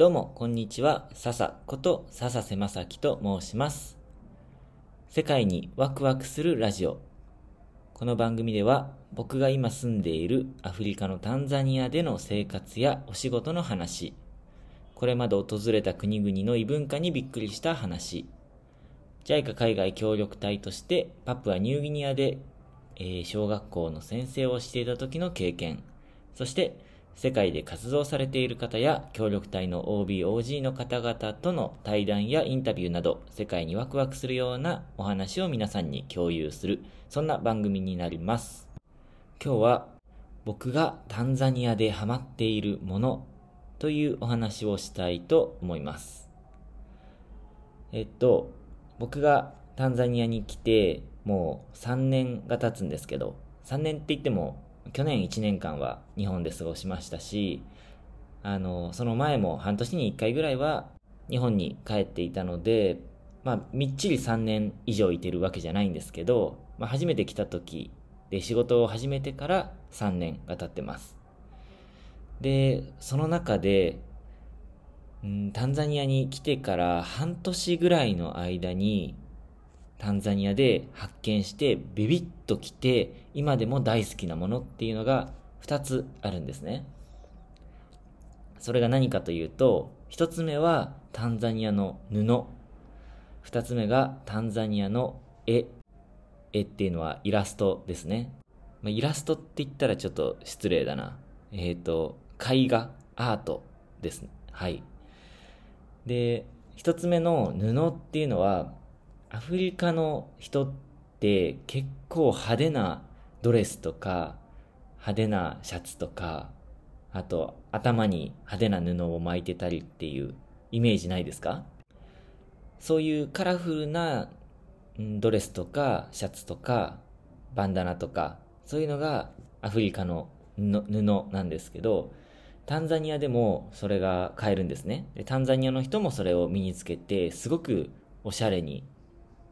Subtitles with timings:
[0.00, 1.10] どうも、こんにちは。
[1.12, 3.98] 笹こと笹瀬正樹と申します。
[5.10, 7.02] 世界にワクワクするラジオ。
[7.92, 14.14] この番組では、僕が今住んでいるアフリカのタンザニアでの生活やお仕事の話、
[14.94, 18.24] これまで訪れた国々の異文化にびっくりした話、
[19.26, 22.38] JICA 海外協力隊としてパプアニューギニアで、
[22.96, 25.82] えー、小学校の先生をしていた時の経験、
[26.34, 26.74] そして
[27.14, 38.68] 世界で活動されている方や協力隊の OB、OG の方々との対談やインタビューなど世界にワクワクするようなお話を皆さんに共有するそんな番組になります。
[39.44, 39.88] 今日は
[40.44, 43.26] 僕がタンザニアでハマっているもの
[43.78, 46.30] というお話をしたいと思います。
[47.92, 48.52] えっと、
[48.98, 54.62] 僕がタンザニアに来てもう3年が経つんですけど、3年って言っても
[54.92, 57.62] 去年1年間は日本で過ごしましたし、
[58.42, 60.88] あの、その前も半年に1回ぐらいは
[61.28, 62.98] 日本に帰っていたので、
[63.44, 67.90] まあ、みっちり3年以上いてるわけじゃないんですけど、まあ、初めて来た時
[68.30, 71.16] で仕事を始めてから3年が経ってます。
[72.40, 73.98] で、その中で、
[75.22, 79.14] うん、タンザニアに来てから半年ぐらいの間に、
[80.00, 85.30] タンザニアで発見してビビッときて今でも大好きなものっていうのが
[85.62, 86.84] 2つあるんですね。
[88.58, 92.44] それが何かというと1つ目はタンザニアの布
[93.44, 95.66] 2つ目がタンザニアの絵
[96.52, 98.32] 絵っていうのはイラストですね。
[98.82, 101.18] まあ、イラストって言ったらちょっと失礼だな。
[101.52, 103.62] えっ、ー、と、絵画、アート
[104.00, 104.24] です。
[104.50, 104.82] はい。
[106.06, 108.72] で、一つ目の布っていうのは、
[109.32, 110.72] アフリカの人っ
[111.20, 113.02] て結構派手な
[113.42, 114.36] ドレスとか
[114.96, 116.50] 派手なシャツとか
[117.12, 120.34] あと頭に派手な布を巻いてたりっていう
[120.72, 121.64] イメージないですか？
[122.80, 124.30] そういうカラフルな
[124.98, 126.98] ドレスとかシャツとか
[127.54, 129.30] バンダナとかそういうのが
[129.62, 130.82] アフリカの布
[131.30, 132.12] なんですけど
[132.66, 135.06] タンザニアでもそれが買えるんですね。
[135.14, 137.90] でタンザニアの人もそれを身につけてすごく
[138.24, 138.82] おしゃれに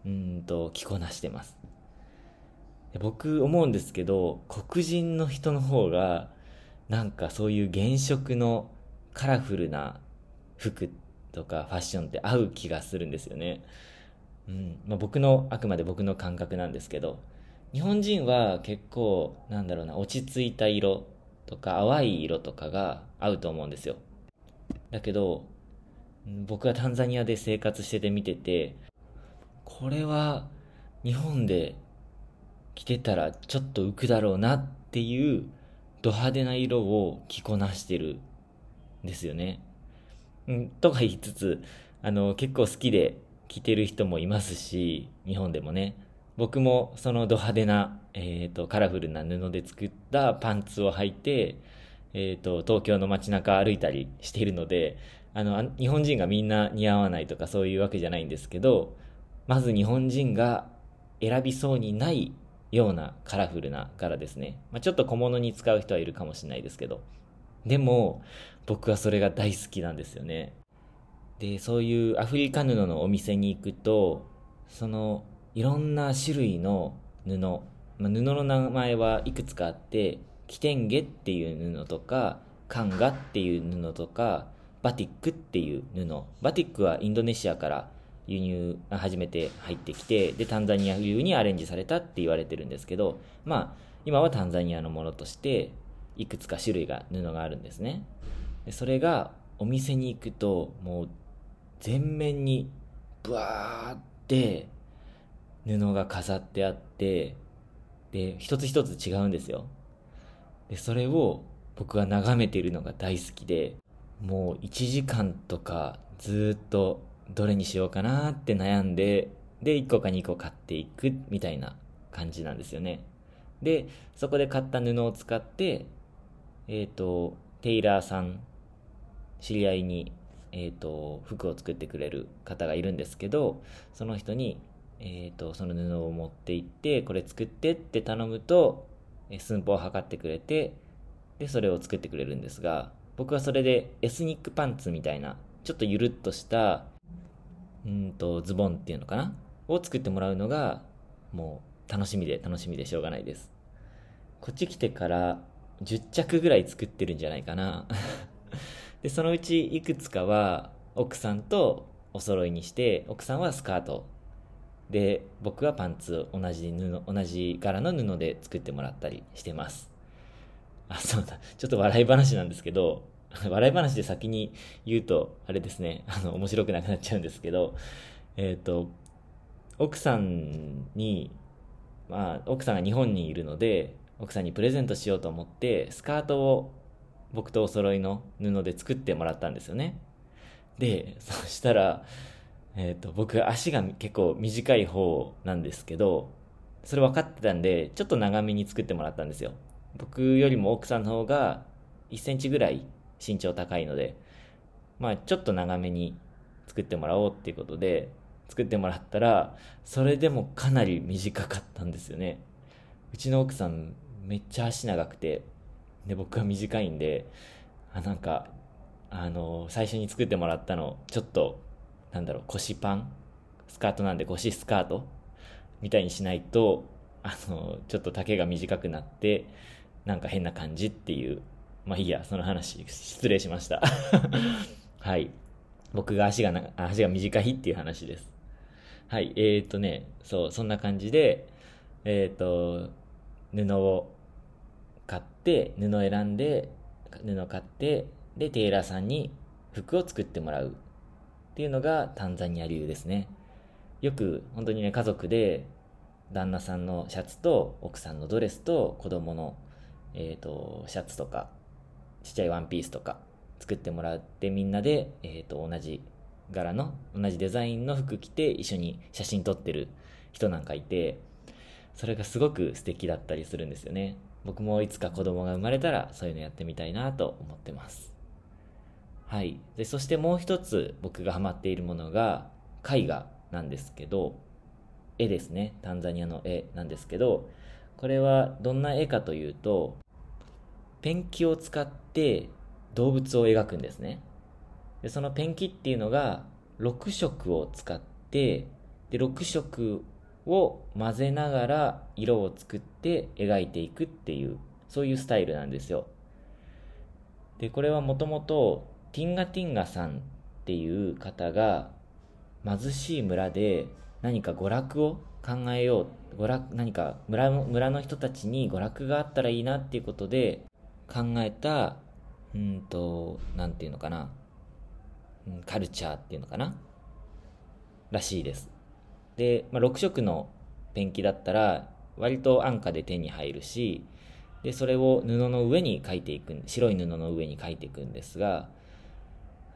[0.09, 1.55] うんと着こなしてます。
[2.99, 6.31] 僕思うんですけど黒人の人の方が
[6.89, 8.71] なんかそういう原色の
[9.13, 10.01] カラフルな
[10.57, 10.91] 服
[11.33, 13.63] とかファッションって合う気がするんですよね、
[14.49, 14.79] うん。
[14.87, 17.21] まあ、僕のあくまで僕の感覚なんですけど
[17.75, 21.07] 日本人は結構なんだろうな落ち着いた色
[21.45, 23.97] とか淡い色とかが合うと思うんですよ。
[24.91, 25.45] だけど
[26.47, 28.75] 僕はタンザニアで生活してて見てて
[29.69, 30.49] これは
[31.05, 31.75] 日本で
[32.75, 35.45] 着てたらちょっと浮くだろうなっていう
[36.01, 38.19] ド派手な色を着こなしてる
[39.05, 39.61] んですよね。
[40.47, 41.63] うん、とか言いつつ、
[42.01, 45.95] あの、結構好きで着てる人もいますし、日本でもね。
[46.39, 51.57] 僕もそのド派手な、え、ー、と、カラフルな布で作ったパンツを履いて、
[52.15, 54.97] えっ、ー、と、東京の街中歩いたりしているので、
[55.35, 58.97] あの、日本人がみんな似合わないとかそういうわけじゃないんですけど、
[59.49, 60.67] まず日本人が
[61.23, 62.33] 選びそうにない
[62.71, 64.61] ようなカラフルな柄ですね。
[64.71, 67.01] まあ、ちょっと小物に使う人はいるかもしれないですけど。
[67.65, 68.23] でも、
[68.67, 70.53] 僕はそれが大好きなんですよね。
[71.39, 74.27] で、そういうアフリカ布のお店に行くと、
[74.69, 76.95] その、いろんな種類の
[77.27, 77.61] 布、まあ、
[77.99, 84.49] 布の名前はいくつかあって、キテンゲっていう布とか、カンガっていう布とか、
[84.83, 86.07] バティックっていう布。
[86.43, 87.91] バティックはインドネシアから
[88.29, 95.73] 輸入初めて入ってきてでタンザニア風にアレンジされたって言われてるんですけどまあ今はタンザニアのものとして
[96.17, 98.05] いくつか種類が布があるんですね。
[98.67, 101.09] でそれがお店に行くともう
[101.81, 102.71] 全面に
[103.23, 104.69] ブワーって
[105.67, 107.35] 布が飾ってあって
[108.13, 109.65] で一つ一つ違うんですよ。
[110.69, 111.45] でそれを
[111.77, 113.77] 僕は眺めているのが大好きで
[114.21, 119.29] もう1時間とかずっとどれにしようかなって悩んで、
[119.63, 121.77] で、1個か2個買っていくみたいな
[122.11, 123.01] 感じなんですよね。
[123.63, 125.87] で、そこで買った布を使って、
[126.69, 128.41] えっ、ー、と、テイラーさん、
[129.41, 130.13] 知り合いに、
[130.53, 134.61] えっ、ー、と、服を作ってくれる方がいるんですけど、その人に、
[135.01, 138.87] えっ、ー、と、その布を持って行って、これ作ってって頼むと、
[139.39, 140.73] 寸法を測ってくれて、
[141.39, 146.85] で、それを作ってくれるんですが、僕はそれでエスニックパンツみたいな、ちょっとゆるっとした
[147.87, 149.35] うんとズボンっていうのかな？
[149.69, 150.83] を作ってもらうのが
[151.33, 153.51] もう楽しみで楽しみでしょうがないです
[154.41, 155.41] こっち来てから
[155.83, 157.87] 10着ぐらい作ってるんじゃないかな
[159.03, 164.07] で、そのうちいくつかは奥さんとお揃いにして、奥さんはスカート。
[164.91, 169.91] で、僕はパンツ同じ布、同じ柄の布で作ってもらったりしてます。
[170.89, 171.39] あ、そうだ。
[171.57, 173.03] ちょっと笑い話なんですけど、
[173.49, 174.53] 笑い話で先に
[174.87, 177.75] 言うと、あれですね、 あの、面白くなくなっちゃうんですけど、
[178.37, 178.91] えっ、ー、と、
[179.79, 181.31] 奥さんに、
[182.09, 186.73] まあ、奥さんが日本にいるので、奥さんにプレゼントしようと思って、スカートを
[187.33, 190.01] 僕とお揃いの布で作ってもらったんですよね。
[190.79, 192.05] で、そしたら、
[192.77, 196.31] えっ、ー、と、僕足が結構短い方なんですけど、
[196.85, 199.53] それ分かってたんで、ちょっと長めに作ってもらったんですよ。
[199.97, 201.65] 僕よりも奥さんの方が
[202.11, 202.85] 1センチぐらい
[203.25, 204.17] 身長高いので、
[204.99, 206.17] まあちょっと長めに
[206.67, 208.11] 作ってもらおうっていうことで
[208.49, 212.39] 作ってもらったら、それでもかなり短かったんですよね。
[213.13, 213.95] うちの奥さん
[214.25, 215.43] めっちゃ足長くて、
[216.07, 217.27] で、僕は短いんで、
[217.93, 218.47] あ、なんか、
[219.11, 221.61] あの、最初に作ってもらったの、ちょっと、
[222.13, 223.13] なんだろう、腰パン
[223.69, 225.07] スカートなんで腰スカート
[225.81, 226.85] みたいにしないと、
[227.23, 229.45] あの、ちょっと丈が短くなって、
[230.05, 231.43] なんか変な感じっていう
[231.89, 233.81] まあいいや、その話、失礼しました。
[235.01, 235.31] はい。
[235.95, 238.31] 僕が足がな、足が短いっていう話です。
[239.09, 239.33] はい。
[239.37, 241.49] えー、っとね、そう、そんな感じで、
[242.05, 242.91] えー、っと、
[243.55, 244.11] 布を
[245.07, 246.69] 買って、布選んで、
[247.25, 248.05] 布買って、
[248.37, 249.31] で、テイラーさんに
[249.73, 253.29] 服を作ってもらうっていうのがタンザニア流ですね。
[254.03, 255.65] よく、本当にね、家族で、
[256.33, 259.57] 旦那さんのシャツと奥さんのドレスと子供の、
[260.13, 261.49] えっ、と、シャツとか
[262.29, 263.17] ちっちゃいワンピースとか
[263.59, 266.03] 作ってもらってみんなで、え、ー、と、同じ
[266.51, 269.89] 柄の、同じデザインの服着て一緒に写真撮ってる
[270.33, 271.19] 人なんかいて、
[271.95, 274.17] それがすごく素敵だったりするんですよね。
[274.45, 278.13] 僕もいつか子供が生まれたらそういうのやってみたいなと思ってます。
[279.27, 279.59] はい。
[279.79, 282.51] で、そしてもう一つ僕がハマっているものが
[282.87, 284.37] 絵画なんですけど、
[285.17, 285.73] 絵ですね。
[285.81, 287.49] タンザニアの絵なんですけど、
[287.97, 289.97] これはどんな絵かというと、
[291.01, 292.49] ペンキを使って
[292.95, 294.21] 動物を描くんですね。
[295.03, 296.45] でそのペンキっていうのが
[296.81, 298.01] 6色を使っ
[298.31, 298.67] て
[299.11, 300.05] で6色
[300.47, 304.59] を混ぜながら色を作って描いていくっていう
[304.89, 306.07] そういうスタイルなんですよ。
[307.59, 310.21] でこれはもともとティンガティンガさんっ
[310.65, 311.91] ていう方が
[312.65, 313.87] 貧しい村で
[314.23, 320.68] 何か娯楽を考えよう娯楽何か村村の人たちに娯楽があったらいいなっていうことで
[321.09, 321.97] 考えた、
[322.55, 324.31] うんと、なんていうのかな、
[325.67, 326.77] カルチャーっていうのかな。
[328.11, 328.71] らしいです。
[329.37, 330.49] で、まあ、6色の
[330.95, 334.05] ペンキだったら、割と安価で手に入るし、
[334.63, 338.69] で、それを布の上に描いていく、白い布の上に描いていくんですが、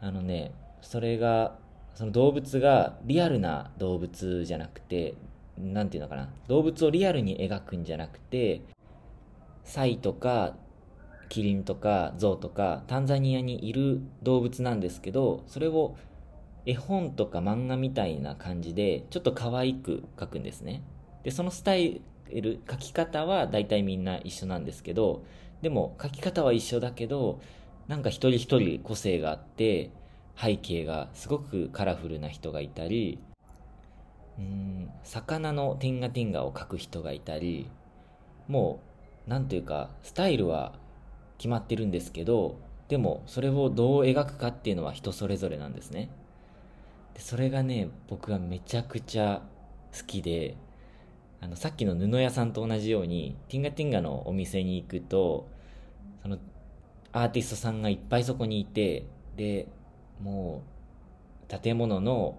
[0.00, 1.56] あのね、それが、
[1.94, 5.14] その動物がリアルな動物じゃなくて、
[5.56, 8.62] なんていうのかな、動物をリアルに描くんじゃなくて、
[9.62, 10.56] サイとか
[11.32, 15.96] キリンとかゾウとかタンザニアにいる動物なんですけどそれを
[16.66, 20.82] 絵本とか漫画みたいな感じでちょっと可愛く描くんですね。
[21.22, 25.24] でそのスタイル描き方は大体みんな一緒なんですけど
[25.62, 27.40] でも描き方は一緒だけど
[27.88, 29.90] なんか一人一人個性があって
[30.36, 33.18] 背景がすごくカラフルな人がいたり
[34.38, 37.70] うん魚のテンガテンガを描く人がいたり
[38.48, 38.80] も
[39.26, 40.81] うなんというかスタイルは
[41.42, 46.08] 決まってるんですけどでもそれをどう描くかっていうのは人それぞれなんですね。
[47.14, 49.42] でそれがね僕はめちゃくちゃ
[49.92, 50.54] 好きで
[51.40, 55.48] あのさっきの布屋さんと同じようにティンガティンガのお店に行くと
[56.22, 56.38] その
[57.10, 59.04] アーティストさんがいっぱいそこにいて
[59.36, 59.66] で
[60.22, 60.62] も
[61.50, 62.38] う建物の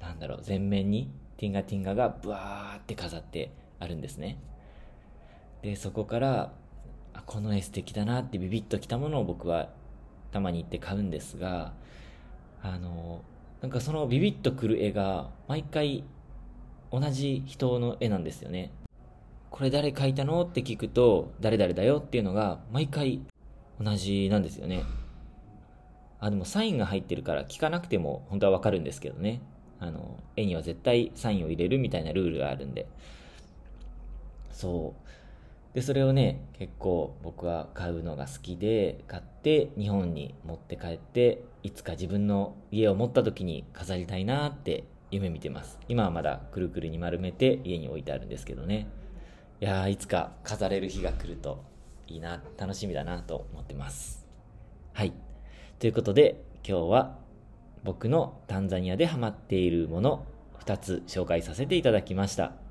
[0.00, 4.38] なんだろう全面にティンガティンガがブワーって飾ってあるんですね。
[5.60, 6.52] でそこから
[7.14, 9.70] あこの絵素敵だなってビビッときたものを僕は
[10.32, 11.72] たまに行って買うんですが
[12.62, 13.22] あの
[13.62, 16.04] なんかそのビビッとくる絵が毎回
[16.90, 18.70] 同じ人の絵なんですよね。
[19.50, 23.20] これ誰描いたのって聞くと誰々だよっていうのが毎回
[23.80, 24.82] 同じなんですよね。
[26.20, 29.40] あでもサインが入ってるから聞かなくても本当はわかるんですけどね。
[29.78, 32.86] あの絵には絶対サインを入れるみたいなルールがあるんで。
[34.50, 35.08] そう。
[35.74, 45.80] で、それをね、結構僕は買うのが好きで、買って日本に持って帰って、いつか自分の家を持った時に飾りたいなって夢見てます。
[45.88, 48.86] 今はまだくるくるに丸めて家に置いてあるんですけどね。
[49.60, 51.64] いやー、いつか飾れる日が来ると
[52.06, 54.24] いいな、楽しみだなと思ってます。
[54.92, 55.12] はい。
[55.80, 57.18] ということで、今日は
[57.82, 60.24] 僕のタンザニアでハマっているもの
[60.60, 62.63] 2つ紹介させていただきました。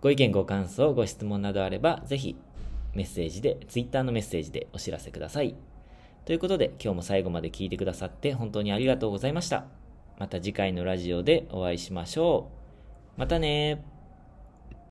[0.00, 2.36] ご意見ご感想、ご質問などあれば、ぜひ
[2.94, 5.54] メッセージで、ツイッターのメッセージでお知らせください。
[6.24, 9.66] ということで、今日も最後まで聞いてくださって本当にありがとうございました。
[10.18, 12.50] また次回のラジオでお会いしましょ
[13.16, 13.20] う。
[13.20, 13.84] またね